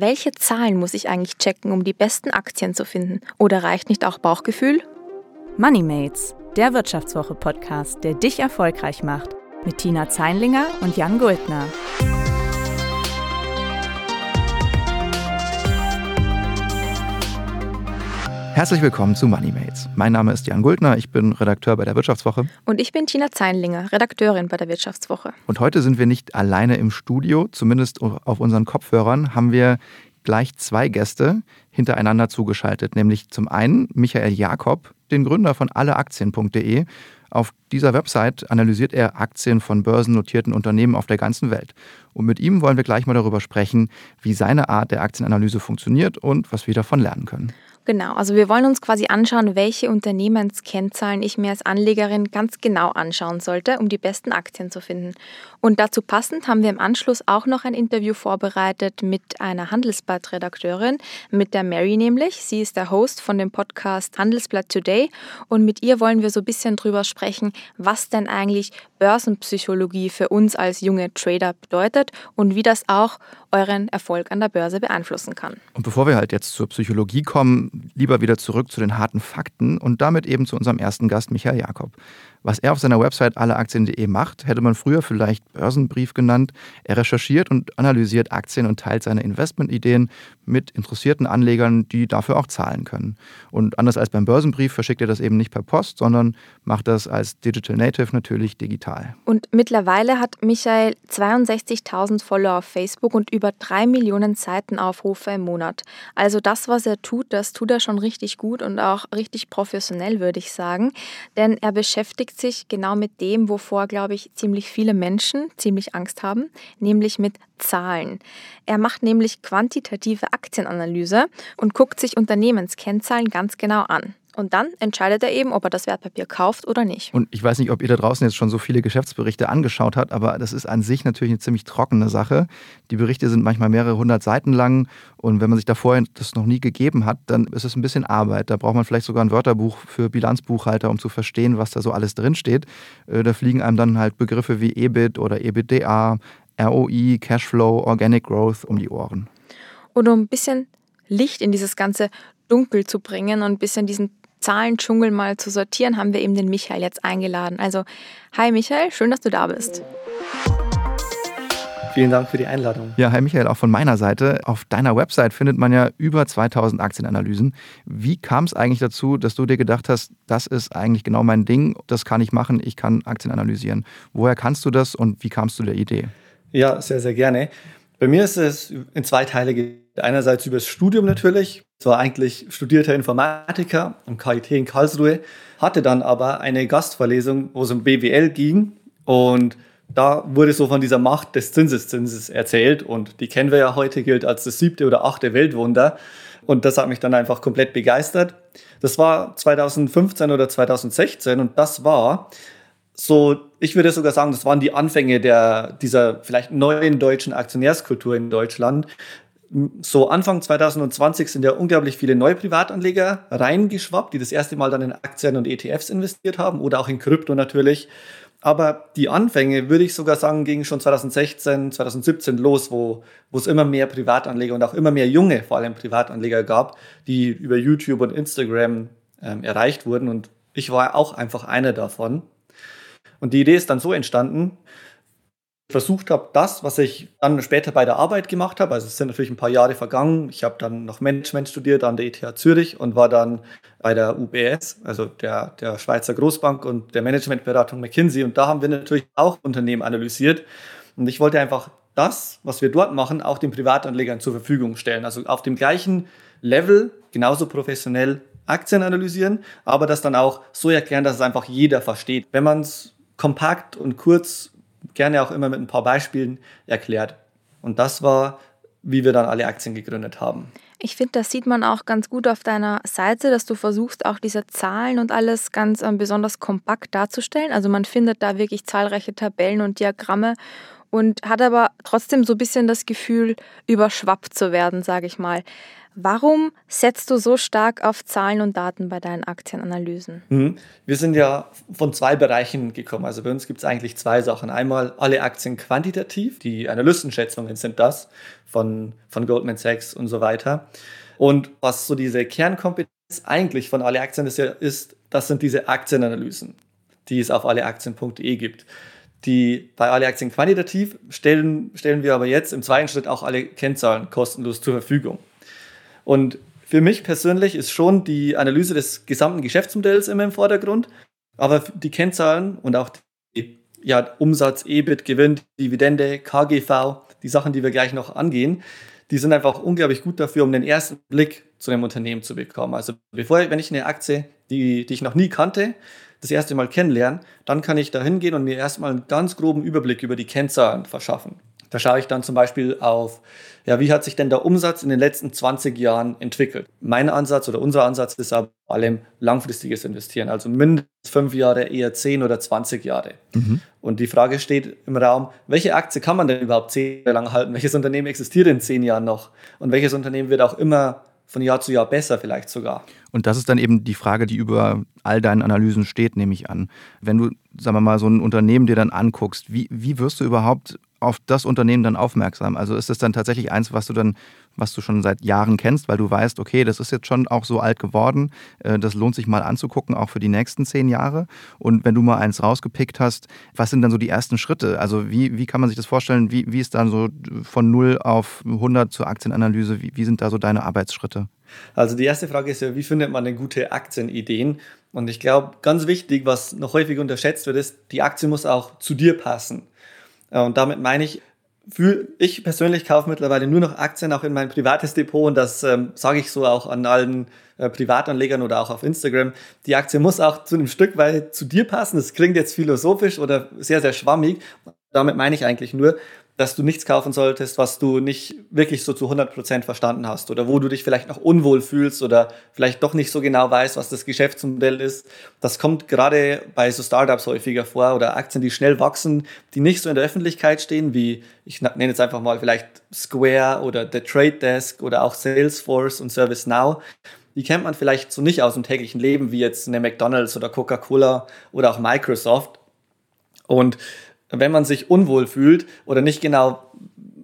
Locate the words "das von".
297.78-298.92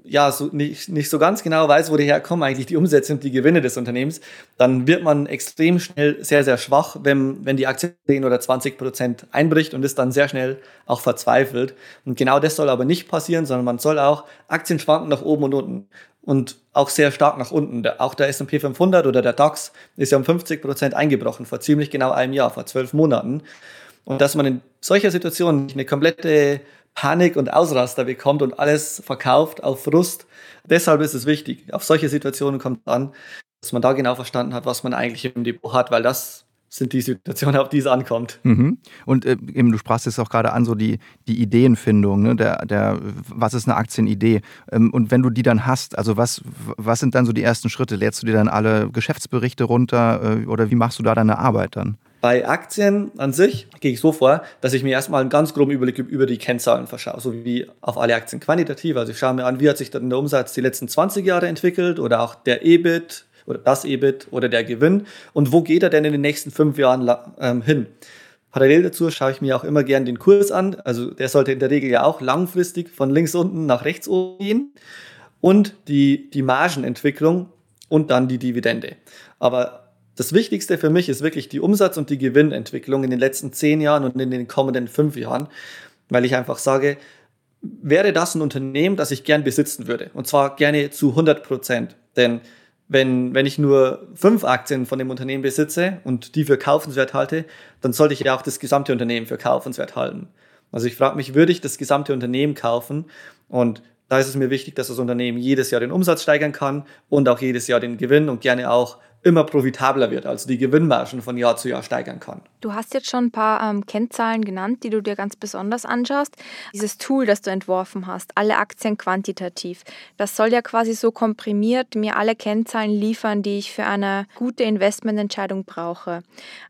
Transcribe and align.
ja, 0.04 0.30
so 0.30 0.50
nicht, 0.52 0.88
nicht 0.88 1.08
so 1.08 1.18
ganz 1.18 1.42
genau 1.42 1.66
weiß, 1.68 1.90
wo 1.90 1.96
die 1.96 2.04
herkommen, 2.04 2.42
eigentlich 2.42 2.66
die 2.66 2.76
Umsätze 2.76 3.14
und 3.14 3.24
die 3.24 3.30
Gewinne 3.30 3.60
des 3.60 3.76
Unternehmens, 3.76 4.20
dann 4.58 4.86
wird 4.86 5.02
man 5.02 5.26
extrem 5.26 5.78
schnell 5.78 6.22
sehr, 6.22 6.44
sehr 6.44 6.58
schwach, 6.58 6.96
wenn, 7.02 7.44
wenn 7.44 7.56
die 7.56 7.66
Aktie 7.66 7.94
10 8.06 8.24
oder 8.24 8.38
20 8.38 8.78
Prozent 8.78 9.26
einbricht 9.32 9.74
und 9.74 9.84
ist 9.84 9.98
dann 9.98 10.12
sehr 10.12 10.28
schnell 10.28 10.58
auch 10.86 11.00
verzweifelt. 11.00 11.74
Und 12.04 12.18
genau 12.18 12.40
das 12.40 12.56
soll 12.56 12.68
aber 12.68 12.84
nicht 12.84 13.08
passieren, 13.08 13.46
sondern 13.46 13.64
man 13.64 13.78
soll 13.78 13.98
auch 13.98 14.24
Aktien 14.48 14.78
schwanken 14.78 15.08
nach 15.08 15.22
oben 15.22 15.44
und 15.44 15.54
unten 15.54 15.88
und 16.22 16.56
auch 16.72 16.88
sehr 16.88 17.10
stark 17.10 17.36
nach 17.38 17.50
unten. 17.50 17.86
Auch 17.98 18.14
der 18.14 18.28
S&P 18.28 18.60
500 18.60 19.06
oder 19.06 19.22
der 19.22 19.32
DAX 19.32 19.72
ist 19.96 20.12
ja 20.12 20.18
um 20.18 20.24
50 20.24 20.62
Prozent 20.62 20.94
eingebrochen 20.94 21.46
vor 21.46 21.60
ziemlich 21.60 21.90
genau 21.90 22.12
einem 22.12 22.32
Jahr, 22.32 22.50
vor 22.50 22.66
zwölf 22.66 22.92
Monaten. 22.92 23.42
Und 24.04 24.20
dass 24.20 24.34
man 24.34 24.46
in 24.46 24.60
solcher 24.80 25.10
Situation 25.10 25.68
eine 25.72 25.84
komplette 25.84 26.60
Panik 26.94 27.36
und 27.36 27.52
Ausraster 27.52 28.04
bekommt 28.04 28.42
und 28.42 28.58
alles 28.58 29.02
verkauft 29.04 29.62
auf 29.62 29.84
Frust. 29.84 30.26
Deshalb 30.64 31.00
ist 31.00 31.14
es 31.14 31.26
wichtig. 31.26 31.72
Auf 31.72 31.84
solche 31.84 32.08
Situationen 32.08 32.60
kommt 32.60 32.80
es 32.84 32.92
an, 32.92 33.12
dass 33.60 33.72
man 33.72 33.82
da 33.82 33.92
genau 33.92 34.14
verstanden 34.14 34.54
hat, 34.54 34.66
was 34.66 34.84
man 34.84 34.94
eigentlich 34.94 35.24
im 35.34 35.44
Depot 35.44 35.72
hat, 35.72 35.90
weil 35.90 36.02
das 36.02 36.44
sind 36.72 36.94
die 36.94 37.02
Situationen, 37.02 37.60
auf 37.60 37.68
die 37.68 37.78
es 37.78 37.86
ankommt. 37.86 38.40
Mhm. 38.44 38.78
Und 39.04 39.26
äh, 39.26 39.36
eben, 39.52 39.72
du 39.72 39.78
sprachst 39.78 40.06
jetzt 40.06 40.18
auch 40.18 40.30
gerade 40.30 40.54
an, 40.54 40.64
so 40.64 40.74
die, 40.74 41.00
die 41.28 41.40
Ideenfindung, 41.42 42.22
ne? 42.22 42.34
der, 42.34 42.64
der, 42.64 42.98
was 43.28 43.52
ist 43.52 43.68
eine 43.68 43.76
Aktienidee? 43.76 44.40
Ähm, 44.70 44.90
und 44.90 45.10
wenn 45.10 45.22
du 45.22 45.28
die 45.28 45.42
dann 45.42 45.66
hast, 45.66 45.98
also 45.98 46.16
was, 46.16 46.40
was 46.78 47.00
sind 47.00 47.14
dann 47.14 47.26
so 47.26 47.32
die 47.32 47.42
ersten 47.42 47.68
Schritte? 47.68 47.96
Lädst 47.96 48.22
du 48.22 48.26
dir 48.26 48.32
dann 48.32 48.48
alle 48.48 48.88
Geschäftsberichte 48.90 49.64
runter 49.64 50.40
äh, 50.40 50.46
oder 50.46 50.70
wie 50.70 50.74
machst 50.74 50.98
du 50.98 51.02
da 51.02 51.14
deine 51.14 51.38
Arbeit 51.38 51.76
dann? 51.76 51.98
Bei 52.22 52.46
Aktien 52.46 53.10
an 53.18 53.32
sich 53.32 53.66
gehe 53.80 53.90
ich 53.90 53.98
so 53.98 54.12
vor, 54.12 54.42
dass 54.60 54.74
ich 54.74 54.84
mir 54.84 54.92
erstmal 54.92 55.20
einen 55.20 55.28
ganz 55.28 55.54
groben 55.54 55.72
Überblick 55.72 55.98
über 55.98 56.24
die 56.24 56.38
Kennzahlen 56.38 56.86
verschaue, 56.86 57.20
so 57.20 57.34
wie 57.34 57.66
auf 57.80 57.98
alle 57.98 58.14
Aktien 58.14 58.38
quantitativ. 58.38 58.96
Also 58.96 59.10
ich 59.10 59.18
schaue 59.18 59.34
mir 59.34 59.44
an, 59.44 59.58
wie 59.58 59.68
hat 59.68 59.76
sich 59.76 59.90
dann 59.90 60.08
der 60.08 60.20
Umsatz 60.20 60.52
die 60.52 60.60
letzten 60.60 60.86
20 60.86 61.26
Jahre 61.26 61.48
entwickelt 61.48 61.98
oder 61.98 62.20
auch 62.20 62.36
der 62.36 62.64
EBIT 62.64 63.24
oder 63.44 63.58
das 63.58 63.84
EBIT 63.84 64.28
oder 64.30 64.48
der 64.48 64.62
Gewinn 64.62 65.06
und 65.32 65.50
wo 65.50 65.62
geht 65.62 65.82
er 65.82 65.90
denn 65.90 66.04
in 66.04 66.12
den 66.12 66.20
nächsten 66.20 66.52
fünf 66.52 66.78
Jahren 66.78 67.10
ähm, 67.40 67.60
hin. 67.60 67.88
Parallel 68.52 68.84
dazu 68.84 69.10
schaue 69.10 69.32
ich 69.32 69.40
mir 69.40 69.56
auch 69.56 69.64
immer 69.64 69.82
gern 69.82 70.04
den 70.04 70.20
Kurs 70.20 70.52
an. 70.52 70.76
Also 70.84 71.10
der 71.10 71.28
sollte 71.28 71.50
in 71.50 71.58
der 71.58 71.70
Regel 71.70 71.90
ja 71.90 72.04
auch 72.04 72.20
langfristig 72.20 72.88
von 72.88 73.10
links 73.10 73.34
unten 73.34 73.66
nach 73.66 73.84
rechts 73.84 74.06
oben 74.06 74.38
gehen. 74.38 74.72
Und 75.40 75.74
die, 75.88 76.30
die 76.30 76.42
Margenentwicklung 76.42 77.48
und 77.88 78.12
dann 78.12 78.28
die 78.28 78.38
Dividende. 78.38 78.94
Aber 79.40 79.81
das 80.16 80.32
Wichtigste 80.32 80.78
für 80.78 80.90
mich 80.90 81.08
ist 81.08 81.22
wirklich 81.22 81.48
die 81.48 81.60
Umsatz- 81.60 81.96
und 81.96 82.10
die 82.10 82.18
Gewinnentwicklung 82.18 83.04
in 83.04 83.10
den 83.10 83.20
letzten 83.20 83.52
zehn 83.52 83.80
Jahren 83.80 84.04
und 84.04 84.20
in 84.20 84.30
den 84.30 84.48
kommenden 84.48 84.88
fünf 84.88 85.16
Jahren, 85.16 85.48
weil 86.08 86.24
ich 86.24 86.36
einfach 86.36 86.58
sage, 86.58 86.98
wäre 87.62 88.12
das 88.12 88.34
ein 88.34 88.42
Unternehmen, 88.42 88.96
das 88.96 89.10
ich 89.10 89.24
gern 89.24 89.44
besitzen 89.44 89.86
würde. 89.86 90.10
Und 90.14 90.26
zwar 90.26 90.56
gerne 90.56 90.90
zu 90.90 91.10
100 91.10 91.42
Prozent. 91.42 91.96
Denn 92.16 92.40
wenn, 92.88 93.34
wenn 93.34 93.46
ich 93.46 93.58
nur 93.58 94.08
fünf 94.14 94.44
Aktien 94.44 94.84
von 94.84 94.98
dem 94.98 95.08
Unternehmen 95.08 95.42
besitze 95.42 95.98
und 96.04 96.34
die 96.34 96.44
für 96.44 96.58
kaufenswert 96.58 97.14
halte, 97.14 97.44
dann 97.80 97.92
sollte 97.92 98.14
ich 98.14 98.20
ja 98.20 98.36
auch 98.36 98.42
das 98.42 98.58
gesamte 98.58 98.92
Unternehmen 98.92 99.26
für 99.26 99.38
kaufenswert 99.38 99.96
halten. 99.96 100.28
Also 100.72 100.86
ich 100.86 100.96
frage 100.96 101.16
mich, 101.16 101.34
würde 101.34 101.52
ich 101.52 101.60
das 101.60 101.78
gesamte 101.78 102.12
Unternehmen 102.12 102.54
kaufen? 102.54 103.06
Und 103.48 103.82
da 104.08 104.18
ist 104.18 104.28
es 104.28 104.36
mir 104.36 104.50
wichtig, 104.50 104.74
dass 104.74 104.88
das 104.88 104.98
Unternehmen 104.98 105.38
jedes 105.38 105.70
Jahr 105.70 105.80
den 105.80 105.92
Umsatz 105.92 106.22
steigern 106.22 106.52
kann 106.52 106.84
und 107.08 107.28
auch 107.28 107.40
jedes 107.40 107.66
Jahr 107.66 107.80
den 107.80 107.96
Gewinn 107.96 108.28
und 108.28 108.40
gerne 108.42 108.70
auch 108.70 108.98
immer 109.22 109.44
profitabler 109.44 110.10
wird, 110.10 110.26
also 110.26 110.48
die 110.48 110.58
Gewinnmargen 110.58 111.22
von 111.22 111.36
Jahr 111.36 111.56
zu 111.56 111.68
Jahr 111.68 111.82
steigern 111.82 112.20
kann. 112.20 112.42
Du 112.62 112.74
hast 112.74 112.94
jetzt 112.94 113.10
schon 113.10 113.24
ein 113.24 113.30
paar 113.32 113.68
ähm, 113.68 113.86
Kennzahlen 113.86 114.44
genannt, 114.44 114.84
die 114.84 114.90
du 114.90 115.02
dir 115.02 115.16
ganz 115.16 115.34
besonders 115.34 115.84
anschaust. 115.84 116.36
Dieses 116.72 116.96
Tool, 116.96 117.26
das 117.26 117.42
du 117.42 117.50
entworfen 117.50 118.06
hast, 118.06 118.30
alle 118.36 118.56
Aktien 118.56 118.96
quantitativ, 118.96 119.82
das 120.16 120.36
soll 120.36 120.52
ja 120.52 120.62
quasi 120.62 120.94
so 120.94 121.10
komprimiert 121.10 121.96
mir 121.96 122.16
alle 122.16 122.36
Kennzahlen 122.36 122.92
liefern, 122.92 123.42
die 123.42 123.58
ich 123.58 123.72
für 123.72 123.84
eine 123.84 124.26
gute 124.36 124.62
Investmententscheidung 124.62 125.64
brauche. 125.64 126.22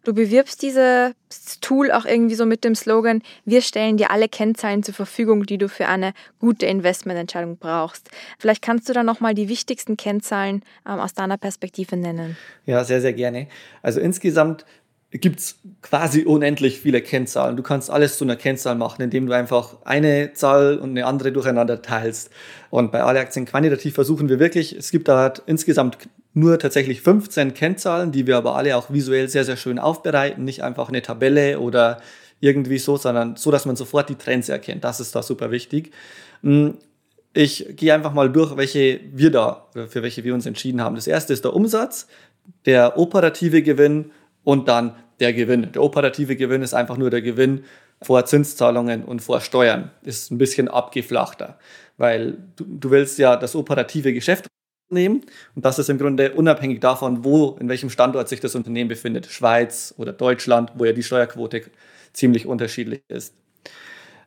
Du 0.02 0.14
bewirbst 0.14 0.62
dieses 0.62 1.12
Tool 1.60 1.92
auch 1.92 2.06
irgendwie 2.06 2.36
so 2.36 2.46
mit 2.46 2.64
dem 2.64 2.74
Slogan, 2.74 3.22
wir 3.44 3.60
stellen 3.60 3.98
dir 3.98 4.10
alle 4.10 4.28
Kennzahlen 4.28 4.82
zur 4.82 4.94
Verfügung, 4.94 5.44
die 5.44 5.58
du 5.58 5.68
für 5.68 5.88
eine 5.88 6.14
gute 6.38 6.64
Investmententscheidung 6.64 7.58
brauchst. 7.58 8.08
Vielleicht 8.38 8.62
kannst 8.62 8.88
du 8.88 8.94
da 8.94 9.02
nochmal 9.02 9.34
die 9.34 9.50
wichtigsten 9.50 9.98
Kennzahlen 9.98 10.62
ähm, 10.88 11.00
aus 11.00 11.12
deiner 11.12 11.36
Perspektive 11.36 11.98
nennen. 11.98 12.38
Ja, 12.64 12.82
sehr, 12.82 13.02
sehr 13.02 13.12
gerne. 13.12 13.48
Also 13.82 14.00
insgesamt 14.00 14.64
gibt 15.12 15.40
es 15.40 15.58
quasi 15.82 16.22
unendlich 16.22 16.80
viele 16.80 17.02
Kennzahlen. 17.02 17.56
Du 17.56 17.62
kannst 17.62 17.90
alles 17.90 18.16
zu 18.16 18.24
einer 18.24 18.36
Kennzahl 18.36 18.76
machen, 18.76 19.02
indem 19.02 19.26
du 19.26 19.34
einfach 19.34 19.76
eine 19.84 20.32
Zahl 20.32 20.78
und 20.78 20.90
eine 20.90 21.04
andere 21.06 21.32
durcheinander 21.32 21.82
teilst. 21.82 22.30
Und 22.70 22.92
bei 22.92 23.02
alle 23.02 23.20
Aktien 23.20 23.44
quantitativ 23.44 23.94
versuchen 23.94 24.30
wir 24.30 24.38
wirklich, 24.38 24.74
es 24.74 24.90
gibt 24.90 25.08
da 25.08 25.34
insgesamt 25.46 25.98
nur 26.32 26.58
tatsächlich 26.58 27.02
15 27.02 27.52
Kennzahlen, 27.52 28.10
die 28.10 28.26
wir 28.26 28.38
aber 28.38 28.56
alle 28.56 28.74
auch 28.76 28.90
visuell 28.90 29.28
sehr, 29.28 29.44
sehr 29.44 29.58
schön 29.58 29.78
aufbereiten. 29.78 30.44
Nicht 30.44 30.64
einfach 30.64 30.88
eine 30.88 31.02
Tabelle 31.02 31.60
oder 31.60 32.00
irgendwie 32.40 32.78
so, 32.78 32.96
sondern 32.96 33.36
so, 33.36 33.50
dass 33.50 33.66
man 33.66 33.76
sofort 33.76 34.08
die 34.08 34.16
Trends 34.16 34.48
erkennt. 34.48 34.82
Das 34.82 34.98
ist 34.98 35.14
da 35.14 35.22
super 35.22 35.50
wichtig. 35.50 35.92
Hm, 36.42 36.78
ich 37.34 37.66
gehe 37.76 37.92
einfach 37.92 38.14
mal 38.14 38.30
durch, 38.30 38.56
welche 38.56 39.00
wir 39.12 39.30
da, 39.30 39.66
für 39.72 40.02
welche 40.02 40.24
wir 40.24 40.32
uns 40.32 40.46
entschieden 40.46 40.80
haben. 40.80 40.96
Das 40.96 41.06
erste 41.06 41.32
ist 41.32 41.44
der 41.44 41.54
Umsatz, 41.54 42.06
der 42.66 42.98
operative 42.98 43.62
Gewinn 43.62 44.10
und 44.44 44.68
dann 44.68 44.94
der 45.20 45.32
Gewinn. 45.32 45.72
Der 45.72 45.82
operative 45.82 46.36
Gewinn 46.36 46.62
ist 46.62 46.74
einfach 46.74 46.96
nur 46.96 47.10
der 47.10 47.22
Gewinn 47.22 47.64
vor 48.02 48.24
Zinszahlungen 48.24 49.04
und 49.04 49.20
vor 49.20 49.40
Steuern. 49.40 49.90
Ist 50.02 50.30
ein 50.30 50.38
bisschen 50.38 50.68
abgeflachter, 50.68 51.58
weil 51.96 52.38
du, 52.56 52.64
du 52.64 52.90
willst 52.90 53.18
ja 53.18 53.36
das 53.36 53.54
operative 53.54 54.12
Geschäft 54.12 54.46
nehmen 54.90 55.22
und 55.54 55.64
das 55.64 55.78
ist 55.78 55.88
im 55.88 55.98
Grunde 55.98 56.32
unabhängig 56.32 56.80
davon, 56.80 57.24
wo, 57.24 57.56
in 57.60 57.68
welchem 57.68 57.90
Standort 57.90 58.28
sich 58.28 58.40
das 58.40 58.54
Unternehmen 58.54 58.88
befindet. 58.88 59.26
Schweiz 59.26 59.94
oder 59.96 60.12
Deutschland, 60.12 60.72
wo 60.76 60.84
ja 60.84 60.92
die 60.92 61.02
Steuerquote 61.02 61.62
ziemlich 62.12 62.46
unterschiedlich 62.46 63.02
ist. 63.08 63.34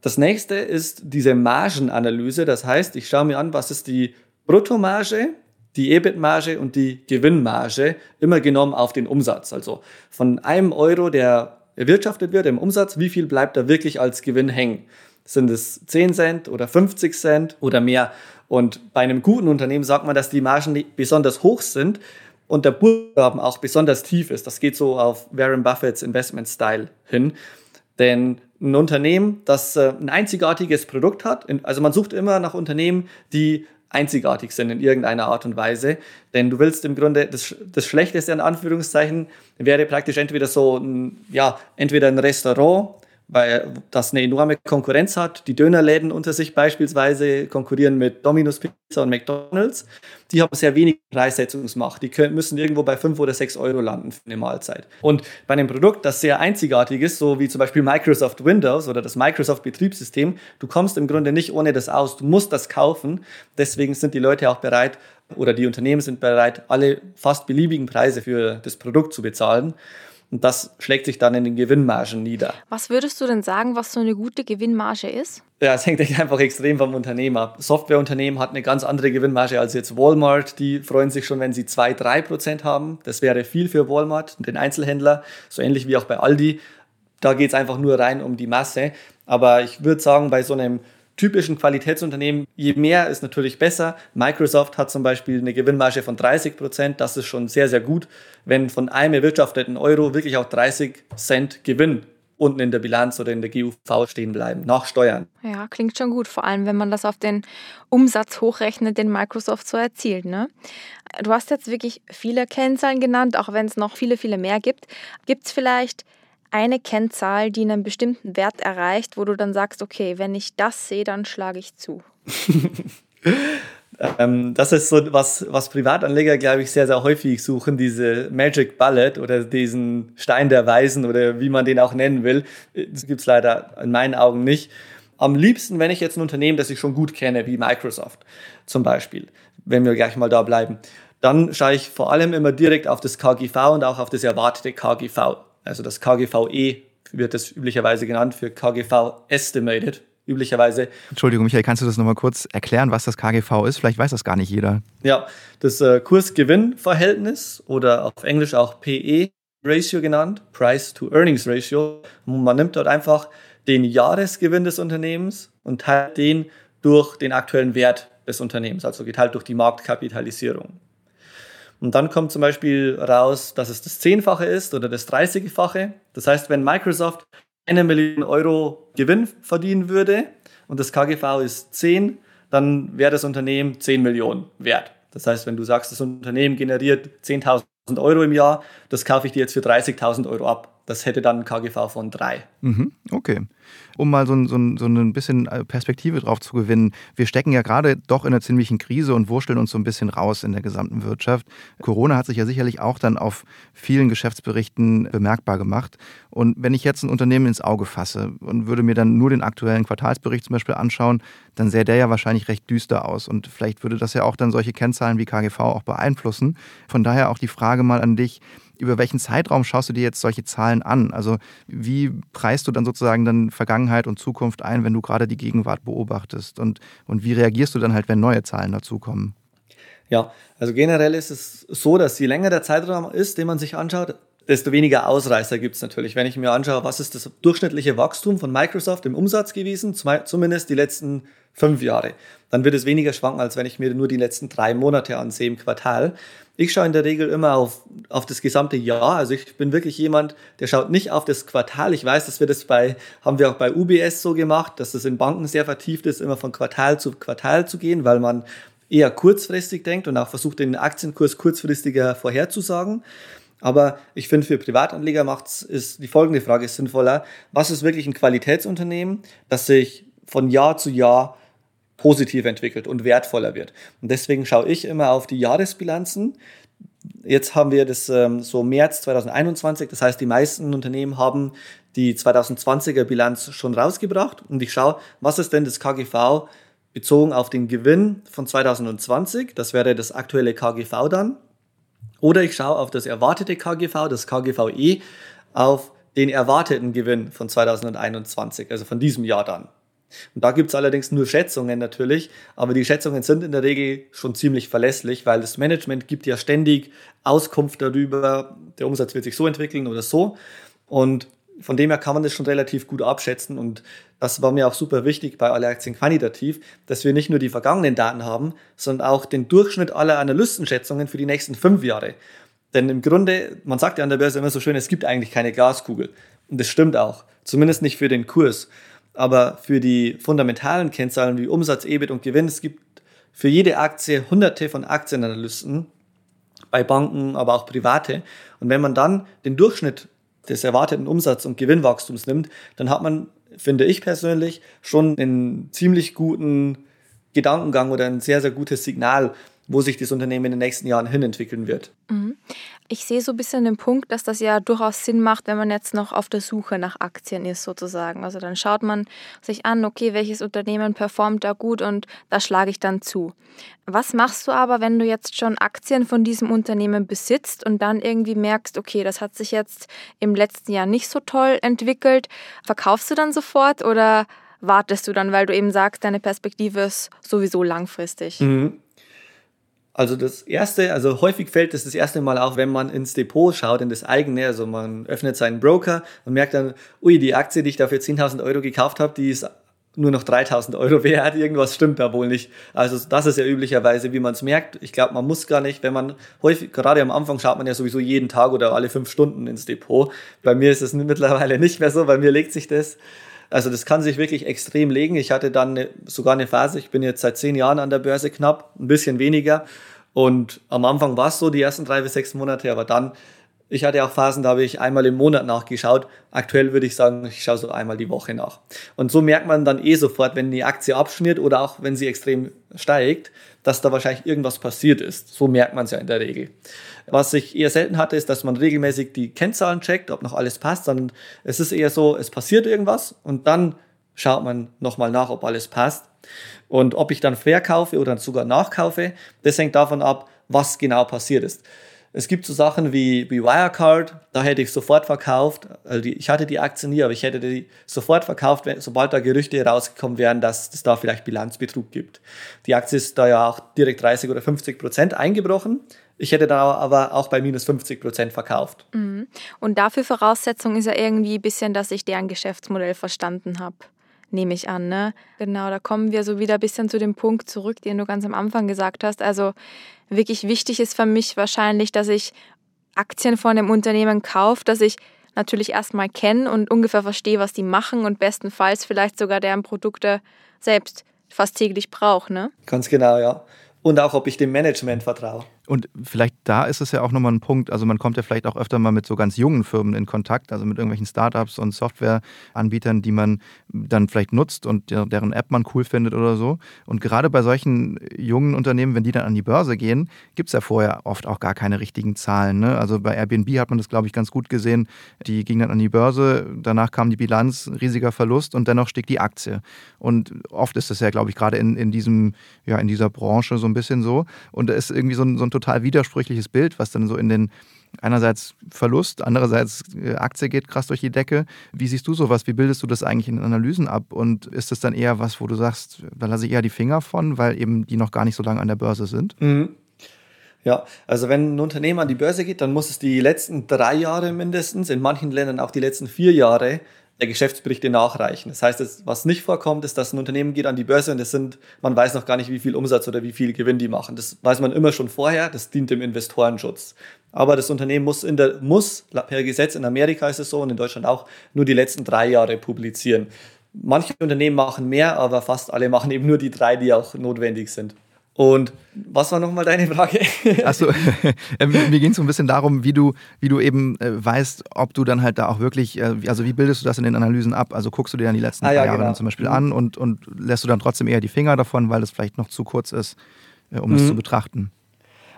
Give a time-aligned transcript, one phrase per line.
[0.01, 2.45] Das nächste ist diese Margenanalyse.
[2.45, 4.13] Das heißt, ich schaue mir an, was ist die
[4.45, 5.29] Bruttomarge
[5.75, 9.53] die EBIT-Marge und die Gewinnmarge immer genommen auf den Umsatz.
[9.53, 14.21] Also von einem Euro, der erwirtschaftet wird im Umsatz, wie viel bleibt da wirklich als
[14.21, 14.85] Gewinn hängen?
[15.25, 18.11] Sind es 10 Cent oder 50 Cent oder mehr?
[18.47, 21.99] Und bei einem guten Unternehmen sagt man, dass die Margen besonders hoch sind
[22.47, 24.45] und der Buchstaben auch besonders tief ist.
[24.45, 27.33] Das geht so auf Warren Buffetts Investment-Style hin.
[27.97, 33.09] Denn ein Unternehmen, das äh, ein einzigartiges Produkt hat, also man sucht immer nach Unternehmen,
[33.33, 33.65] die
[33.95, 35.97] einzigartig sind in irgendeiner Art und Weise.
[36.33, 41.25] Denn du willst im Grunde, das, das Schlechteste in Anführungszeichen wäre praktisch entweder so ein,
[41.31, 42.89] ja, entweder ein Restaurant,
[43.27, 45.47] weil das eine enorme Konkurrenz hat.
[45.47, 49.85] Die Dönerläden unter sich beispielsweise konkurrieren mit Domino's Pizza und McDonald's.
[50.31, 52.01] Die haben sehr wenig Preissetzungsmacht.
[52.01, 54.87] Die können, müssen irgendwo bei 5 oder 6 Euro landen für eine Mahlzeit.
[55.01, 59.01] Und bei einem Produkt, das sehr einzigartig ist, so wie zum Beispiel Microsoft Windows oder
[59.01, 62.17] das Microsoft Betriebssystem, du kommst im Grunde nicht ohne das aus.
[62.17, 63.25] Du musst das kaufen.
[63.57, 64.97] Deswegen sind die Leute auch bereit
[65.35, 69.73] oder die Unternehmen sind bereit, alle fast beliebigen Preise für das Produkt zu bezahlen.
[70.31, 72.53] Und das schlägt sich dann in den Gewinnmargen nieder.
[72.69, 75.43] Was würdest du denn sagen, was so eine gute Gewinnmarge ist?
[75.61, 77.57] Ja, es hängt einfach extrem vom Unternehmen ab.
[77.59, 80.59] Softwareunternehmen hat eine ganz andere Gewinnmarge als jetzt Walmart.
[80.59, 82.99] Die freuen sich schon, wenn sie 2-3% haben.
[83.03, 86.59] Das wäre viel für Walmart, den Einzelhändler, so ähnlich wie auch bei Aldi.
[87.21, 88.91] Da geht es einfach nur rein um die Masse.
[89.25, 90.81] Aber ich würde sagen, bei so einem
[91.17, 93.95] typischen Qualitätsunternehmen, je mehr ist natürlich besser.
[94.13, 97.01] Microsoft hat zum Beispiel eine Gewinnmarge von 30 Prozent.
[97.01, 98.07] Das ist schon sehr, sehr gut,
[98.45, 102.05] wenn von einem erwirtschafteten Euro wirklich auch 30 Cent Gewinn
[102.37, 105.27] unten in der Bilanz oder in der GUV stehen bleiben, nach Steuern.
[105.41, 107.43] Ja, klingt schon gut, vor allem wenn man das auf den
[107.89, 110.25] Umsatz hochrechnet, den Microsoft so erzielt.
[110.25, 110.49] Ne?
[111.23, 114.87] Du hast jetzt wirklich viele Kennzahlen genannt, auch wenn es noch viele, viele mehr gibt.
[115.25, 116.03] Gibt es vielleicht
[116.51, 120.87] eine Kennzahl, die einen bestimmten Wert erreicht, wo du dann sagst, okay, wenn ich das
[120.87, 122.01] sehe, dann schlage ich zu?
[124.19, 128.77] ähm, das ist so was, was Privatanleger, glaube ich, sehr, sehr häufig suchen, diese Magic
[128.77, 132.43] Bullet oder diesen Stein der Weisen oder wie man den auch nennen will.
[132.73, 134.71] Das gibt es leider in meinen Augen nicht.
[135.17, 138.25] Am liebsten, wenn ich jetzt ein Unternehmen, das ich schon gut kenne, wie Microsoft
[138.65, 139.27] zum Beispiel,
[139.63, 140.77] wenn wir gleich mal da bleiben,
[141.21, 144.73] dann schaue ich vor allem immer direkt auf das KGV und auch auf das erwartete
[144.73, 145.37] KGV.
[145.65, 150.01] Also das KGVE wird das üblicherweise genannt für KGV Estimated.
[150.27, 150.87] Üblicherweise.
[151.11, 153.77] Entschuldigung, Michael, kannst du das nochmal kurz erklären, was das KGV ist?
[153.77, 154.81] Vielleicht weiß das gar nicht jeder.
[155.03, 155.27] Ja,
[155.59, 162.01] das äh, Kurs-Gewinn-Verhältnis oder auf Englisch auch PE-Ratio genannt, Price-to-Earnings-Ratio.
[162.25, 163.29] Man nimmt dort einfach
[163.67, 166.45] den Jahresgewinn des Unternehmens und teilt den
[166.81, 170.79] durch den aktuellen Wert des Unternehmens, also geteilt durch die Marktkapitalisierung.
[171.79, 175.93] Und dann kommt zum Beispiel raus, dass es das Zehnfache ist oder das Dreißigfache.
[176.13, 177.25] Das heißt, wenn Microsoft
[177.65, 180.25] eine Million Euro Gewinn verdienen würde
[180.67, 182.17] und das KGV ist 10,
[182.49, 184.91] dann wäre das Unternehmen 10 Millionen wert.
[185.11, 187.63] Das heißt, wenn du sagst, das Unternehmen generiert 10.000
[187.97, 190.81] Euro im Jahr, das kaufe ich dir jetzt für 30.000 Euro ab.
[190.85, 192.43] Das hätte dann ein KGV von 3.
[192.61, 193.41] Mhm, okay
[193.97, 196.93] um mal so, so, so ein bisschen äh, Perspektive drauf zu gewinnen.
[197.15, 200.09] Wir stecken ja gerade doch in einer ziemlichen Krise und wursteln uns so ein bisschen
[200.09, 201.47] raus in der gesamten Wirtschaft.
[201.81, 203.43] Corona hat sich ja sicherlich auch dann auf
[203.73, 205.97] vielen Geschäftsberichten bemerkbar gemacht.
[206.29, 209.41] Und wenn ich jetzt ein Unternehmen ins Auge fasse und würde mir dann nur den
[209.41, 211.21] aktuellen Quartalsbericht zum Beispiel anschauen,
[211.55, 213.27] dann sähe der ja wahrscheinlich recht düster aus.
[213.27, 216.57] Und vielleicht würde das ja auch dann solche Kennzahlen wie KGV auch beeinflussen.
[216.87, 218.41] Von daher auch die Frage mal an dich,
[218.77, 221.11] über welchen Zeitraum schaust du dir jetzt solche Zahlen an?
[221.11, 225.37] Also wie preist du dann sozusagen dann Vergangenheit und Zukunft ein, wenn du gerade die
[225.37, 226.59] Gegenwart beobachtest?
[226.59, 229.35] Und, und wie reagierst du dann halt, wenn neue Zahlen dazukommen?
[230.09, 233.75] Ja, also generell ist es so, dass je länger der Zeitraum ist, den man sich
[233.75, 234.15] anschaut,
[234.47, 236.15] desto weniger Ausreißer gibt es natürlich.
[236.15, 240.69] Wenn ich mir anschaue, was ist das durchschnittliche Wachstum von Microsoft im Umsatz gewesen, zumindest
[240.69, 242.13] die letzten fünf Jahre,
[242.55, 245.47] dann wird es weniger schwanken, als wenn ich mir nur die letzten drei Monate ansehe
[245.47, 246.13] im Quartal.
[246.55, 249.17] Ich schaue in der Regel immer auf, auf das gesamte Jahr.
[249.17, 251.93] Also ich bin wirklich jemand, der schaut nicht auf das Quartal.
[251.93, 255.03] Ich weiß, dass wir das bei, haben wir auch bei UBS so gemacht, dass das
[255.03, 258.45] in Banken sehr vertieft ist, immer von Quartal zu Quartal zu gehen, weil man
[258.89, 263.03] eher kurzfristig denkt und auch versucht, den Aktienkurs kurzfristiger vorherzusagen.
[263.59, 267.25] Aber ich finde, für Privatanleger macht es die folgende Frage sinnvoller.
[267.51, 271.37] Was ist wirklich ein Qualitätsunternehmen, das sich von Jahr zu Jahr
[272.05, 273.73] positiv entwickelt und wertvoller wird?
[273.99, 276.37] Und deswegen schaue ich immer auf die Jahresbilanzen.
[277.23, 281.53] Jetzt haben wir das ähm, so März 2021, das heißt, die meisten Unternehmen haben
[281.95, 286.47] die 2020er Bilanz schon rausgebracht und ich schaue, was ist denn das KGV
[286.93, 291.37] bezogen auf den Gewinn von 2020, das wäre das aktuelle KGV dann,
[292.21, 295.01] oder ich schaue auf das erwartete KGV, das KGVE,
[295.53, 299.69] auf den erwarteten Gewinn von 2021, also von diesem Jahr dann.
[300.33, 304.03] Und da gibt es allerdings nur Schätzungen natürlich, aber die Schätzungen sind in der Regel
[304.11, 306.91] schon ziemlich verlässlich, weil das Management gibt ja ständig
[307.23, 310.37] Auskunft darüber, der Umsatz wird sich so entwickeln oder so.
[310.87, 311.27] Und
[311.59, 313.81] von dem her kann man das schon relativ gut abschätzen und
[314.19, 317.49] das war mir auch super wichtig bei alle Aktien quantitativ, dass wir nicht nur die
[317.49, 322.15] vergangenen Daten haben, sondern auch den Durchschnitt aller Analystenschätzungen für die nächsten fünf Jahre.
[322.73, 325.31] Denn im Grunde, man sagt ja an der Börse immer so schön, es gibt eigentlich
[325.31, 326.09] keine Glaskugel.
[326.49, 327.23] Und das stimmt auch.
[327.45, 328.67] Zumindest nicht für den Kurs.
[329.15, 332.81] Aber für die fundamentalen Kennzahlen wie Umsatz, EBIT und Gewinn, es gibt
[333.31, 335.87] für jede Aktie hunderte von Aktienanalysten,
[336.71, 338.21] bei Banken, aber auch private.
[338.59, 340.09] Und wenn man dann den Durchschnitt
[340.49, 346.13] des erwarteten Umsatz- und Gewinnwachstums nimmt, dann hat man, finde ich persönlich, schon einen ziemlich
[346.13, 346.79] guten
[347.33, 349.33] Gedankengang oder ein sehr, sehr gutes Signal,
[349.67, 351.91] wo sich das Unternehmen in den nächsten Jahren hin entwickeln wird.
[352.09, 352.37] Mhm.
[352.87, 355.71] Ich sehe so ein bisschen den Punkt, dass das ja durchaus Sinn macht, wenn man
[355.71, 358.23] jetzt noch auf der Suche nach Aktien ist, sozusagen.
[358.23, 359.05] Also dann schaut man
[359.41, 363.33] sich an, okay, welches Unternehmen performt da gut und da schlage ich dann zu.
[363.87, 368.01] Was machst du aber, wenn du jetzt schon Aktien von diesem Unternehmen besitzt und dann
[368.01, 369.87] irgendwie merkst, okay, das hat sich jetzt
[370.19, 372.27] im letzten Jahr nicht so toll entwickelt?
[372.63, 374.27] Verkaufst du dann sofort oder
[374.61, 378.39] wartest du dann, weil du eben sagst, deine Perspektive ist sowieso langfristig?
[378.41, 378.79] Mhm.
[379.97, 383.13] Also das erste, also häufig fällt es das, das erste Mal auf, wenn man ins
[383.13, 387.33] Depot schaut, in das eigene, also man öffnet seinen Broker und merkt dann, ui, die
[387.33, 389.49] Aktie, die ich da für 10.000 Euro gekauft habe, die ist
[389.95, 392.51] nur noch 3000 Euro wert, irgendwas stimmt da wohl nicht.
[392.73, 394.77] Also das ist ja üblicherweise, wie man es merkt.
[394.81, 397.73] Ich glaube, man muss gar nicht, wenn man häufig, gerade am Anfang schaut man ja
[397.73, 400.11] sowieso jeden Tag oder alle fünf Stunden ins Depot.
[400.43, 402.97] Bei mir ist es mittlerweile nicht mehr so, bei mir legt sich das
[403.49, 405.15] also das kann sich wirklich extrem legen.
[405.15, 408.29] Ich hatte dann sogar eine Phase, ich bin jetzt seit zehn Jahren an der Börse
[408.29, 409.65] knapp, ein bisschen weniger.
[410.13, 413.11] Und am Anfang war es so, die ersten drei bis sechs Monate, aber dann,
[413.67, 416.07] ich hatte auch Phasen, da habe ich einmal im Monat nachgeschaut.
[416.31, 418.59] Aktuell würde ich sagen, ich schaue so einmal die Woche nach.
[418.95, 422.07] Und so merkt man dann eh sofort, wenn die Aktie abschmiert oder auch wenn sie
[422.07, 423.31] extrem steigt,
[423.65, 425.33] dass da wahrscheinlich irgendwas passiert ist.
[425.33, 426.51] So merkt man es ja in der Regel.
[427.07, 430.59] Was ich eher selten hatte, ist, dass man regelmäßig die Kennzahlen checkt, ob noch alles
[430.59, 431.11] passt, sondern
[431.43, 433.75] es ist eher so, es passiert irgendwas und dann
[434.13, 436.05] schaut man nochmal nach, ob alles passt.
[436.67, 441.43] Und ob ich dann verkaufe oder sogar nachkaufe, das hängt davon ab, was genau passiert
[441.43, 441.63] ist.
[442.17, 445.67] Es gibt so Sachen wie, wie Wirecard, da hätte ich sofort verkauft.
[445.83, 449.61] Also ich hatte die Aktie nie, aber ich hätte die sofort verkauft, sobald da Gerüchte
[449.65, 452.21] rausgekommen wären, dass es da vielleicht Bilanzbetrug gibt.
[452.67, 455.81] Die Aktie ist da ja auch direkt 30 oder 50 Prozent eingebrochen.
[456.17, 458.85] Ich hätte da aber auch bei minus 50 Prozent verkauft.
[458.93, 459.27] Mhm.
[459.59, 463.75] Und dafür Voraussetzung ist ja irgendwie ein bisschen, dass ich deren Geschäftsmodell verstanden habe.
[464.31, 465.13] Nehme ich an, ne?
[465.37, 468.25] Genau, da kommen wir so wieder ein bisschen zu dem Punkt zurück, den du ganz
[468.25, 469.21] am Anfang gesagt hast.
[469.21, 469.53] Also
[470.09, 472.33] wirklich wichtig ist für mich wahrscheinlich, dass ich
[472.95, 474.95] Aktien von einem Unternehmen kaufe, dass ich
[475.35, 480.21] natürlich erstmal kenne und ungefähr verstehe, was die machen und bestenfalls vielleicht sogar deren Produkte
[480.59, 482.51] selbst fast täglich brauche, ne?
[482.65, 483.43] Ganz genau, ja.
[483.81, 485.45] Und auch, ob ich dem Management vertraue.
[485.67, 488.45] Und vielleicht da ist es ja auch nochmal ein Punkt, also man kommt ja vielleicht
[488.45, 491.73] auch öfter mal mit so ganz jungen Firmen in Kontakt, also mit irgendwelchen Startups und
[491.73, 496.59] Softwareanbietern, die man dann vielleicht nutzt und deren App man cool findet oder so.
[496.85, 500.53] Und gerade bei solchen jungen Unternehmen, wenn die dann an die Börse gehen, gibt es
[500.53, 502.59] ja vorher oft auch gar keine richtigen Zahlen.
[502.59, 502.77] Ne?
[502.77, 504.87] Also bei Airbnb hat man das, glaube ich, ganz gut gesehen.
[505.25, 509.07] Die ging dann an die Börse, danach kam die Bilanz, riesiger Verlust und dennoch stieg
[509.07, 509.61] die Aktie.
[509.99, 512.33] Und oft ist das ja, glaube ich, gerade in, in, diesem,
[512.65, 514.25] ja, in dieser Branche so ein bisschen so.
[514.51, 517.29] Und da ist irgendwie so ein, so ein total widersprüchliches Bild, was dann so in
[517.29, 517.49] den
[518.01, 521.45] einerseits Verlust, andererseits äh, Aktie geht krass durch die Decke.
[521.71, 522.45] Wie siehst du sowas?
[522.45, 524.11] Wie bildest du das eigentlich in Analysen ab?
[524.11, 527.01] Und ist das dann eher was, wo du sagst, da lasse ich eher die Finger
[527.01, 529.39] von, weil eben die noch gar nicht so lange an der Börse sind?
[529.39, 529.69] Mhm.
[530.63, 533.93] Ja, also wenn ein Unternehmen an die Börse geht, dann muss es die letzten drei
[533.93, 536.81] Jahre mindestens, in manchen Ländern auch die letzten vier Jahre
[537.19, 538.49] der Geschäftsberichte nachreichen.
[538.49, 541.31] Das heißt, was nicht vorkommt, ist, dass ein Unternehmen geht an die Börse und das
[541.31, 544.17] sind, man weiß noch gar nicht, wie viel Umsatz oder wie viel Gewinn die machen.
[544.17, 546.93] Das weiß man immer schon vorher, das dient dem Investorenschutz.
[547.31, 550.69] Aber das Unternehmen muss, in der, muss per Gesetz, in Amerika ist es so und
[550.69, 553.27] in Deutschland auch, nur die letzten drei Jahre publizieren.
[553.71, 557.69] Manche Unternehmen machen mehr, aber fast alle machen eben nur die drei, die auch notwendig
[557.69, 557.95] sind.
[558.37, 560.19] Und was war nochmal deine Frage?
[560.65, 560.87] Achso,
[561.59, 564.65] äh, mir ging es so ein bisschen darum, wie du, wie du eben äh, weißt,
[564.71, 567.15] ob du dann halt da auch wirklich, äh, also wie bildest du das in den
[567.15, 567.73] Analysen ab?
[567.73, 569.13] Also guckst du dir dann die letzten ah, ja, Jahre genau.
[569.13, 569.53] zum Beispiel mhm.
[569.53, 572.49] an und, und lässt du dann trotzdem eher die Finger davon, weil es vielleicht noch
[572.49, 573.15] zu kurz ist,
[573.71, 573.97] um mhm.
[573.97, 574.69] das zu betrachten?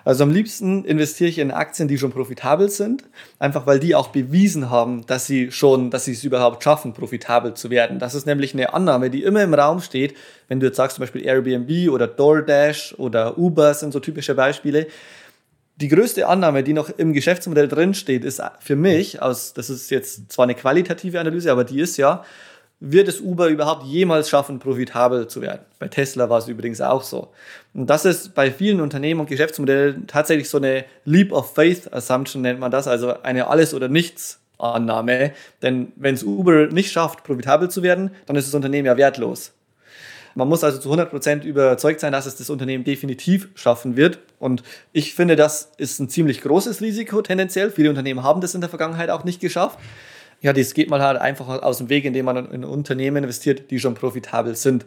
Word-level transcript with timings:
Also 0.08 0.24
am 0.24 0.32
liebsten 0.32 0.86
investiere 0.86 1.30
ich 1.30 1.38
in 1.38 1.52
Aktien, 1.52 1.90
die 1.90 1.98
schon 1.98 2.14
profitabel 2.14 2.70
sind, 2.70 3.04
einfach 3.40 3.68
weil 3.68 3.78
die 3.78 3.94
auch 3.94 4.08
bewiesen 4.08 4.70
haben, 4.70 5.06
dass 5.06 5.28
sie 5.28 5.52
schon, 5.52 5.92
dass 5.92 6.06
sie 6.06 6.14
es 6.14 6.24
überhaupt 6.24 6.64
schaffen, 6.64 6.94
profitabel 6.94 7.56
zu 7.56 7.70
werden. 7.70 8.00
Das 8.00 8.16
ist 8.16 8.26
nämlich 8.26 8.54
eine 8.54 8.74
Annahme, 8.74 9.10
die 9.10 9.24
immer 9.24 9.44
im 9.44 9.54
Raum 9.54 9.82
steht, 9.82 10.16
wenn 10.48 10.62
du 10.62 10.68
jetzt 10.68 10.78
sagst 10.78 10.96
zum 10.96 11.04
Beispiel 11.04 11.26
Airbnb 11.26 11.92
oder 11.92 12.08
DoorDash 12.08 12.96
oder 12.98 13.38
Uber 13.38 13.74
sind 13.74 13.92
so 13.92 14.00
typische 14.00 14.34
Beispiele. 14.34 14.88
Die 15.76 15.90
größte 15.90 16.26
Annahme, 16.26 16.64
die 16.64 16.72
noch 16.72 16.90
im 16.90 17.12
Geschäftsmodell 17.12 17.68
drinsteht, 17.68 18.24
ist 18.24 18.42
für 18.62 18.78
mich, 18.78 19.22
aus, 19.22 19.54
das 19.56 19.70
ist 19.70 19.92
jetzt 19.92 20.32
zwar 20.32 20.44
eine 20.44 20.56
qualitative 20.56 21.20
Analyse, 21.20 21.52
aber 21.52 21.66
die 21.66 21.82
ist 21.82 21.98
ja, 21.98 22.24
wird 22.80 23.08
es 23.08 23.22
Uber 23.22 23.48
überhaupt 23.48 23.86
jemals 23.86 24.30
schaffen, 24.30 24.60
profitabel 24.60 25.28
zu 25.28 25.42
werden? 25.42 25.62
Bei 25.80 25.88
Tesla 25.88 26.30
war 26.30 26.38
es 26.38 26.48
übrigens 26.48 26.80
auch 26.82 27.02
so. 27.02 27.30
Und 27.74 27.90
das 27.90 28.06
ist 28.06 28.36
bei 28.36 28.52
vielen 28.52 28.82
Unternehmen 28.82 29.20
und 29.20 29.30
Geschäftsmodellen 29.30 30.06
tatsächlich 30.08 30.50
so 30.50 30.58
eine 30.58 30.86
Leap 31.06 31.32
of 31.32 31.54
Faith 31.54 31.92
Assumption 31.92 32.42
nennt 32.42 32.60
man 32.60 32.72
das, 32.72 32.88
also 32.88 33.22
eine 33.24 33.48
Alles- 33.48 33.74
oder 33.74 33.88
Nichts-Annahme. 33.88 35.32
Denn 35.62 35.92
wenn 35.96 36.16
es 36.16 36.24
Uber 36.24 36.68
nicht 36.68 36.92
schafft, 36.92 37.24
profitabel 37.24 37.70
zu 37.70 37.82
werden, 37.82 38.12
dann 38.28 38.36
ist 38.36 38.48
das 38.48 38.54
Unternehmen 38.54 38.86
ja 38.86 38.98
wertlos. 38.98 39.54
Man 40.36 40.50
muss 40.50 40.64
also 40.64 40.78
zu 40.78 40.94
100% 40.94 41.46
überzeugt 41.46 42.00
sein, 42.00 42.12
dass 42.12 42.28
es 42.28 42.36
das 42.36 42.52
Unternehmen 42.52 42.84
definitiv 42.84 43.50
schaffen 43.56 43.98
wird. 43.98 44.20
Und 44.38 44.62
ich 44.94 45.16
finde, 45.16 45.36
das 45.36 45.72
ist 45.78 46.00
ein 46.00 46.10
ziemlich 46.10 46.42
großes 46.42 46.80
Risiko 46.80 47.24
tendenziell. 47.24 47.72
Viele 47.72 47.90
Unternehmen 47.90 48.22
haben 48.22 48.40
das 48.40 48.54
in 48.54 48.62
der 48.62 48.70
Vergangenheit 48.70 49.10
auch 49.10 49.24
nicht 49.24 49.42
geschafft. 49.42 49.80
Ja, 50.42 50.54
das 50.54 50.74
geht 50.74 50.90
man 50.90 51.02
halt 51.02 51.20
einfach 51.20 51.48
aus 51.48 51.80
dem 51.80 51.90
Weg, 51.90 52.06
indem 52.06 52.26
man 52.26 52.52
in 52.52 52.64
Unternehmen 52.64 53.24
investiert, 53.24 53.72
die 53.72 53.80
schon 53.80 53.96
profitabel 53.96 54.56
sind. 54.56 54.86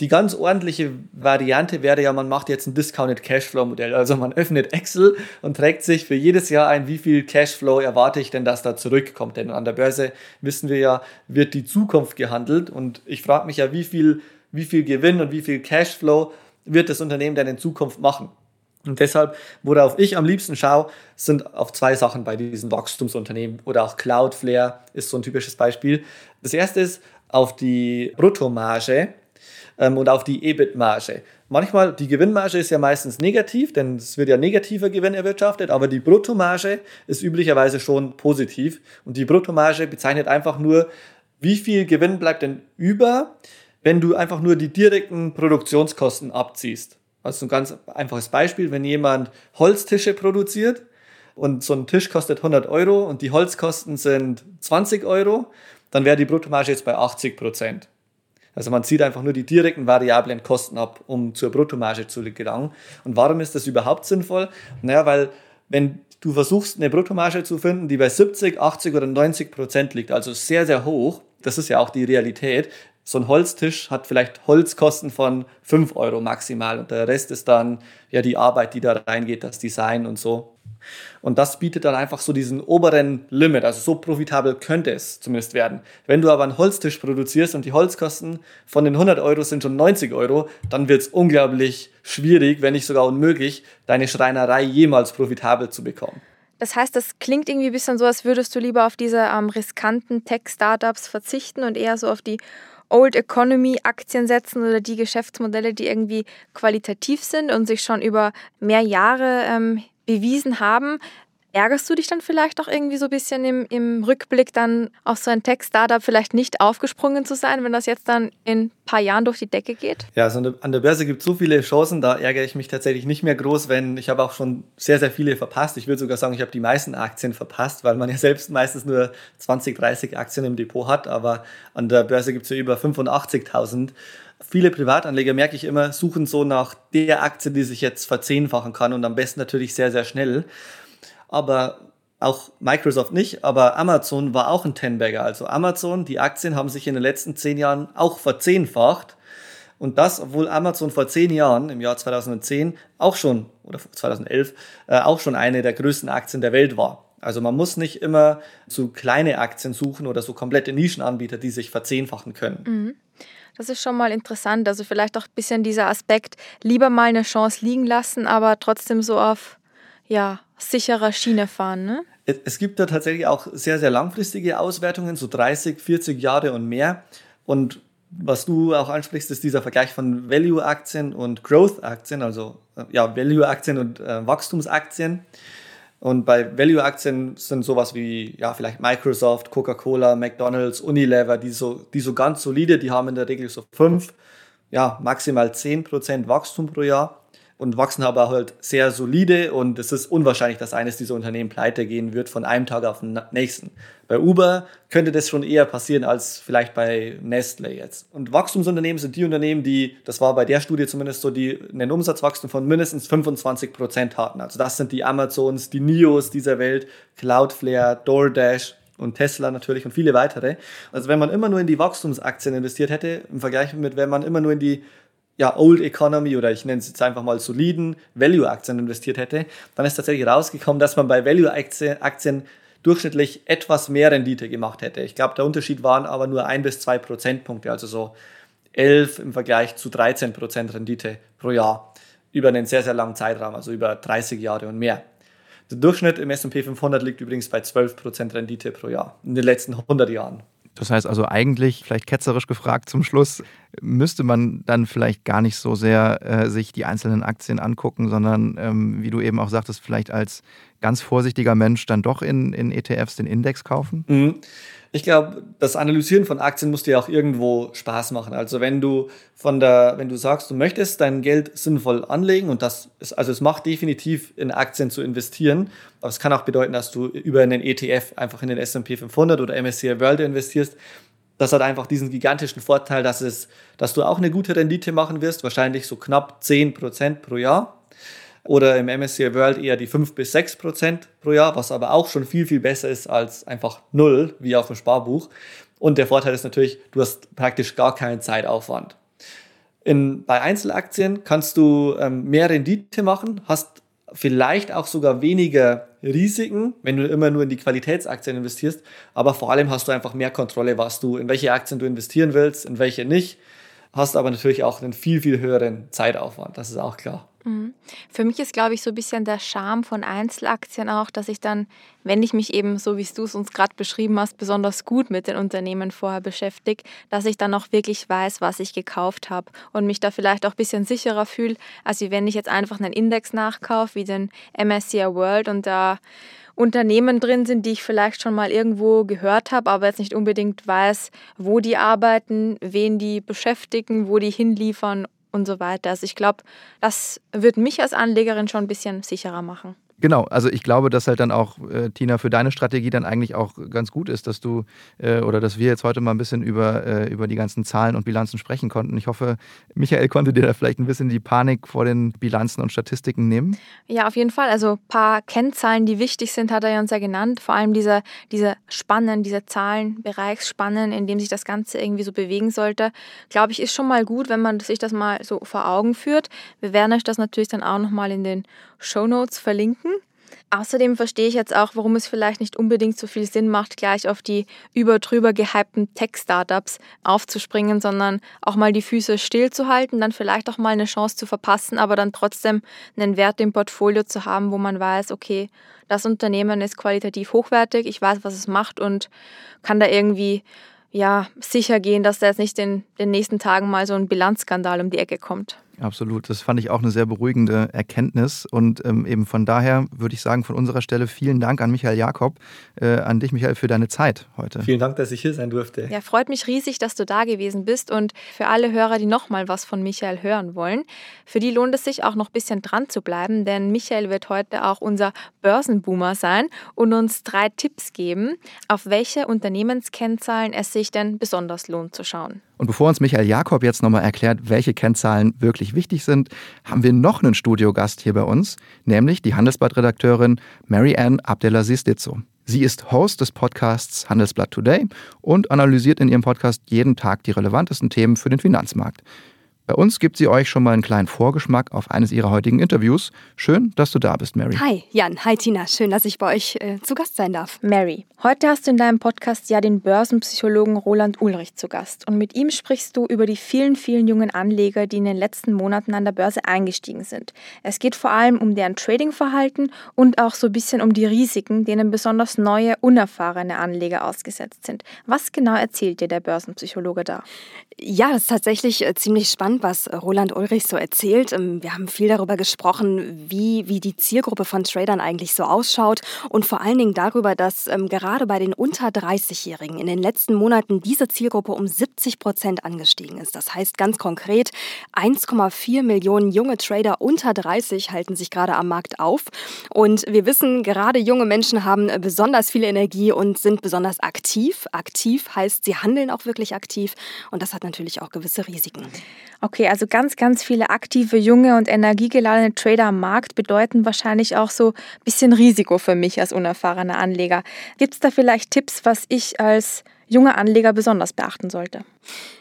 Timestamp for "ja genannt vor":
366.92-367.56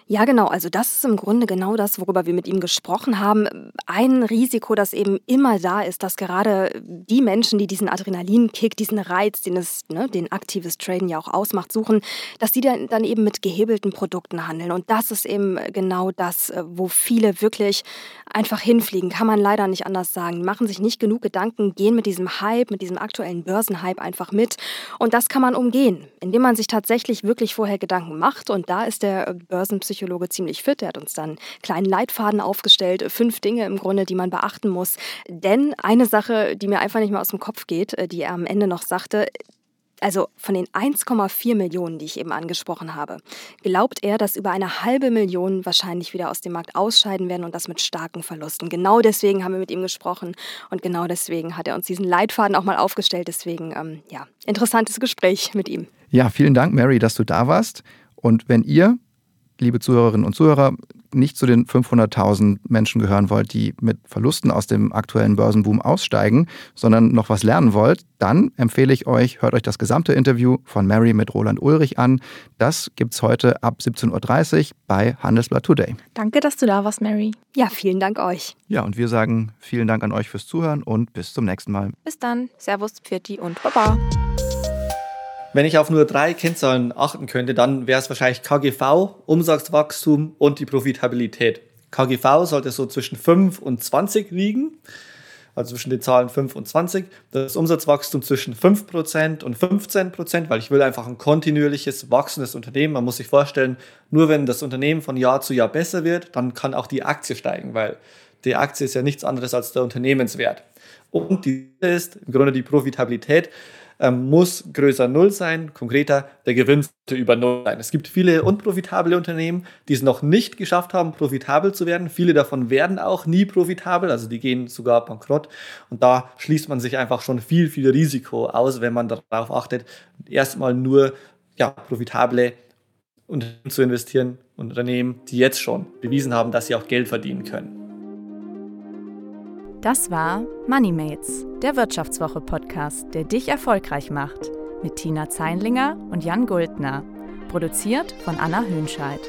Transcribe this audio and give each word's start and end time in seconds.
Ja, 0.10 0.24
genau. 0.24 0.46
Also 0.46 0.70
das 0.70 0.94
ist 0.94 1.04
im 1.04 1.18
Grunde 1.18 1.46
genau 1.48 1.76
das, 1.76 2.00
worüber 2.00 2.26
wir 2.26 2.34
mit 2.34 2.48
ihm 2.48 2.62
gesprochen 2.62 3.20
haben. 3.20 3.74
Ein 3.88 4.24
Risiko, 4.24 4.74
das 4.74 4.94
eben 4.94 5.20
immer 5.26 5.60
da 5.60 5.82
ist, 5.82 6.02
dass 6.02 6.16
gerade 6.16 6.72
die 6.82 7.22
Menschen, 7.22 7.60
die 7.60 7.68
diesen 7.68 7.90
Adrenalinkick, 7.90 8.78
diesen 8.78 9.00
Reiz, 9.00 9.42
den 9.42 9.58
es, 9.58 9.82
ne, 9.90 10.08
den 10.08 10.32
aktives 10.32 10.78
Traden 10.78 11.10
ja 11.10 11.20
auch 11.20 11.28
ausmacht, 11.28 11.74
suchen, 11.74 12.00
dass 12.40 12.54
die 12.54 12.62
dann, 12.62 12.88
dann 12.88 13.04
eben 13.04 13.26
mit 13.26 13.42
gehebelten 13.42 13.92
Produkten 13.92 14.48
handeln. 14.48 14.72
Und 14.72 14.90
das 14.90 15.12
ist 15.12 15.26
eben 15.26 15.60
genau 15.74 16.12
das, 16.12 16.52
äh, 16.52 16.64
wo 16.66 16.88
viele 16.88 17.42
wirklich 17.42 17.84
einfach 18.32 18.62
hinfliegen. 18.62 19.10
Kann 19.10 19.28
man 19.28 19.42
leider 19.42 19.68
nicht 19.68 19.86
anders 19.86 20.14
sagen. 20.14 20.42
Machen 20.46 20.68
sich 20.68 20.80
nicht 20.80 21.02
genug 21.02 21.22
Gedanken, 21.22 21.76
gehen 21.76 21.96
mit 21.96 22.06
diesem 22.06 22.40
Hype, 22.40 22.72
mit 22.72 22.82
diesem 22.82 22.98
aktuellen 22.98 23.44
Börsenhype 23.44 24.02
einfach 24.02 24.32
mit. 24.32 24.56
Und 25.00 25.14
das 25.14 25.28
kann 25.28 25.42
man 25.42 25.54
umgehen, 25.54 26.08
indem 26.22 26.44
man 26.44 26.56
sich 26.56 26.68
tatsächlich 26.68 27.26
wirklich 27.26 27.56
vorher 27.56 27.78
Gedanken 27.78 28.18
macht. 28.18 28.50
Und 28.50 28.70
da 28.70 28.86
ist 28.86 29.04
der 29.04 29.34
Börsenpsychologe 29.34 29.97
Psychologe 29.98 30.30
ziemlich 30.30 30.62
fit. 30.62 30.82
Er 30.82 30.90
hat 30.90 30.98
uns 30.98 31.14
dann 31.14 31.32
einen 31.32 31.40
kleinen 31.64 31.86
Leitfaden 31.86 32.40
aufgestellt, 32.40 33.12
fünf 33.12 33.40
Dinge 33.40 33.66
im 33.66 33.78
Grunde, 33.78 34.06
die 34.06 34.16
man 34.16 34.30
beachten 34.30 34.70
muss. 34.70 34.98
Denn 35.28 35.74
eine 35.82 36.06
Sache, 36.06 36.56
die 36.56 36.68
mir 36.68 36.80
einfach 36.80 37.00
nicht 37.00 37.12
mehr 37.12 37.22
aus 37.22 37.30
dem 37.30 37.40
Kopf 37.40 37.66
geht, 37.66 37.94
äh, 37.96 38.08
die 38.08 38.22
er 38.22 38.34
am 38.34 38.46
Ende 38.46 38.68
noch 38.68 38.84
sagte, 38.84 39.26
also 40.00 40.28
von 40.36 40.54
den 40.54 40.68
1,4 40.68 41.56
Millionen, 41.56 41.98
die 41.98 42.06
ich 42.06 42.20
eben 42.20 42.32
angesprochen 42.32 42.94
habe, 42.94 43.18
glaubt 43.64 44.04
er, 44.04 44.20
dass 44.20 44.36
über 44.36 44.52
eine 44.52 44.84
halbe 44.84 45.10
Million 45.10 45.66
wahrscheinlich 45.66 46.14
wieder 46.14 46.30
aus 46.30 46.42
dem 46.42 46.52
Markt 46.52 46.76
ausscheiden 46.76 47.30
werden 47.30 47.44
und 47.44 47.56
das 47.56 47.68
mit 47.68 47.82
starken 47.82 48.22
Verlusten. 48.22 48.70
Genau 48.70 49.02
deswegen 49.02 49.44
haben 49.44 49.54
wir 49.54 49.60
mit 49.60 49.72
ihm 49.72 49.82
gesprochen 49.82 50.36
und 50.70 50.84
genau 50.84 51.08
deswegen 51.08 51.58
hat 51.58 51.68
er 51.68 51.74
uns 51.74 51.88
diesen 51.88 52.06
Leitfaden 52.06 52.56
auch 52.56 52.64
mal 52.64 52.78
aufgestellt. 52.78 53.28
Deswegen, 53.28 53.74
ähm, 53.76 54.04
ja, 54.12 54.28
interessantes 54.46 55.00
Gespräch 55.00 55.56
mit 55.56 55.68
ihm. 55.68 55.88
Ja, 56.12 56.30
vielen 56.30 56.54
Dank, 56.54 56.74
Mary, 56.74 57.00
dass 57.00 57.16
du 57.16 57.24
da 57.24 57.48
warst. 57.48 57.82
Und 58.16 58.48
wenn 58.48 58.62
ihr 58.62 59.00
liebe 59.60 59.80
Zuhörerinnen 59.80 60.26
und 60.26 60.34
Zuhörer, 60.34 60.74
nicht 61.14 61.38
zu 61.38 61.46
den 61.46 61.66
500.000 61.66 62.60
Menschen 62.68 63.02
gehören 63.02 63.30
wollt, 63.30 63.54
die 63.54 63.74
mit 63.82 63.98
Verlusten 64.06 64.52
aus 64.52 64.68
dem 64.68 64.92
aktuellen 64.94 65.36
Börsenboom 65.36 65.82
aussteigen, 65.82 66.48
sondern 66.76 67.10
noch 67.10 67.30
was 67.30 67.44
lernen 67.44 67.74
wollt, 67.74 68.02
dann 68.20 68.52
empfehle 68.58 68.94
ich 68.94 69.08
euch, 69.08 69.42
hört 69.42 69.54
euch 69.54 69.62
das 69.62 69.78
gesamte 69.78 70.14
Interview 70.14 70.58
von 70.64 70.88
Mary 70.88 71.14
mit 71.14 71.34
Roland 71.34 71.62
Ulrich 71.62 72.00
an. 72.00 72.20
Das 72.58 72.92
gibt 72.96 73.14
es 73.14 73.22
heute 73.22 73.62
ab 73.64 73.78
17.30 73.82 74.58
Uhr 74.72 74.78
bei 74.88 75.16
Handelsblatt 75.16 75.64
Today. 75.64 75.96
Danke, 76.14 76.40
dass 76.40 76.58
du 76.58 76.66
da 76.66 76.84
warst, 76.84 77.02
Mary. 77.02 77.32
Ja, 77.56 77.68
vielen 77.68 78.00
Dank 78.00 78.20
euch. 78.20 78.56
Ja, 78.68 78.82
und 78.84 78.98
wir 78.98 79.08
sagen 79.08 79.52
vielen 79.60 79.88
Dank 79.88 80.04
an 80.04 80.12
euch 80.12 80.30
fürs 80.30 80.46
Zuhören 80.46 80.84
und 80.84 81.14
bis 81.14 81.34
zum 81.34 81.46
nächsten 81.46 81.72
Mal. 81.72 81.92
Bis 82.04 82.20
dann. 82.20 82.50
Servus, 82.58 82.94
Pfirti 83.04 83.40
und 83.40 83.62
Baba. 83.64 83.98
Wenn 85.54 85.66
ich 85.66 85.78
auf 85.78 85.90
nur 85.90 86.06
drei 86.06 86.34
Kennzahlen 86.34 86.94
achten 86.96 87.26
könnte, 87.26 87.54
dann 87.54 87.88
wäre 87.88 88.00
es 88.00 88.10
wahrscheinlich 88.10 88.42
KGV, 88.42 89.16
Umsatzwachstum 89.26 90.36
und 90.38 90.60
die 90.60 90.66
Profitabilität. 90.66 91.62
KGV 91.92 92.46
sollte 92.46 92.72
so 92.72 92.86
zwischen 92.86 93.18
5 93.18 93.60
und 93.60 93.82
20 93.82 94.30
liegen, 94.32 94.78
also 95.56 95.74
zwischen 95.74 95.90
den 95.90 96.02
Zahlen 96.02 96.28
5 96.30 96.56
und 96.56 96.68
20. 96.68 97.06
Das 97.32 97.56
Umsatzwachstum 97.56 98.22
zwischen 98.22 98.56
5% 98.56 99.44
und 99.44 99.58
15%, 99.58 100.50
weil 100.50 100.60
ich 100.60 100.70
will 100.70 100.82
einfach 100.82 101.08
ein 101.08 101.18
kontinuierliches, 101.18 102.12
wachsendes 102.12 102.54
Unternehmen. 102.54 102.94
Man 102.94 103.06
muss 103.06 103.18
sich 103.18 103.28
vorstellen, 103.28 103.78
nur 104.12 104.28
wenn 104.28 104.46
das 104.46 104.62
Unternehmen 104.62 105.02
von 105.02 105.16
Jahr 105.16 105.40
zu 105.42 105.54
Jahr 105.54 105.72
besser 105.72 106.04
wird, 106.04 106.36
dann 106.36 106.54
kann 106.54 106.74
auch 106.74 106.88
die 106.88 107.04
Aktie 107.04 107.36
steigen, 107.36 107.74
weil 107.74 107.98
die 108.44 108.56
Aktie 108.56 108.86
ist 108.86 108.94
ja 108.94 109.02
nichts 109.02 109.24
anderes 109.24 109.54
als 109.54 109.72
der 109.72 109.82
Unternehmenswert. 109.82 110.64
Und 111.10 111.46
die 111.46 111.72
ist 111.80 112.18
im 112.18 112.34
Grunde 112.34 112.52
die 112.52 112.64
Profitabilität 112.64 113.50
ähm, 114.00 114.30
muss 114.30 114.64
größer 114.74 115.08
Null 115.08 115.32
sein, 115.32 115.74
konkreter, 115.74 116.30
der 116.46 116.54
Gewinn 116.54 116.84
sollte 116.84 117.16
über 117.16 117.36
Null 117.36 117.64
sein. 117.66 117.80
Es 117.80 117.92
gibt 117.92 118.08
viele 118.08 118.44
unprofitable 118.44 119.16
Unternehmen, 119.16 119.66
die 119.88 119.94
es 119.94 120.02
noch 120.02 120.22
nicht 120.22 120.58
geschafft 120.58 120.94
haben, 120.94 121.14
profitabel 121.14 121.74
zu 121.74 121.86
werden. 121.86 122.10
Viele 122.10 122.34
davon 122.34 122.70
werden 122.70 123.00
auch 123.00 123.26
nie 123.26 123.46
profitabel, 123.46 124.12
also 124.12 124.28
die 124.28 124.40
gehen 124.40 124.68
sogar 124.68 125.06
bankrott. 125.06 125.50
Und 125.90 126.04
da 126.04 126.32
schließt 126.38 126.70
man 126.70 126.80
sich 126.80 126.98
einfach 126.98 127.22
schon 127.22 127.40
viel, 127.40 127.70
viel 127.70 127.90
Risiko 127.90 128.48
aus, 128.48 128.82
wenn 128.82 128.94
man 128.94 129.08
darauf 129.08 129.52
achtet, 129.52 129.86
erstmal 130.30 130.74
nur 130.74 131.14
ja, 131.58 131.72
profitable 131.72 132.54
Unternehmen 133.26 133.70
zu 133.70 133.82
investieren, 133.82 134.38
Unternehmen, 134.56 135.22
die 135.28 135.38
jetzt 135.38 135.62
schon 135.62 135.88
bewiesen 136.02 136.34
haben, 136.34 136.52
dass 136.52 136.68
sie 136.68 136.76
auch 136.76 136.88
Geld 136.88 137.08
verdienen 137.08 137.44
können. 137.44 137.87
Das 139.88 140.12
war 140.12 140.44
MoneyMates, 140.68 141.46
der 141.62 141.78
Wirtschaftswoche-Podcast, 141.78 143.14
der 143.14 143.24
dich 143.24 143.48
erfolgreich 143.48 144.12
macht. 144.12 144.52
Mit 144.84 144.98
Tina 144.98 145.30
Zeinlinger 145.30 145.96
und 146.12 146.26
Jan 146.26 146.46
Guldner. 146.46 147.06
Produziert 147.48 148.12
von 148.26 148.36
Anna 148.36 148.64
Höhnscheid. 148.64 149.22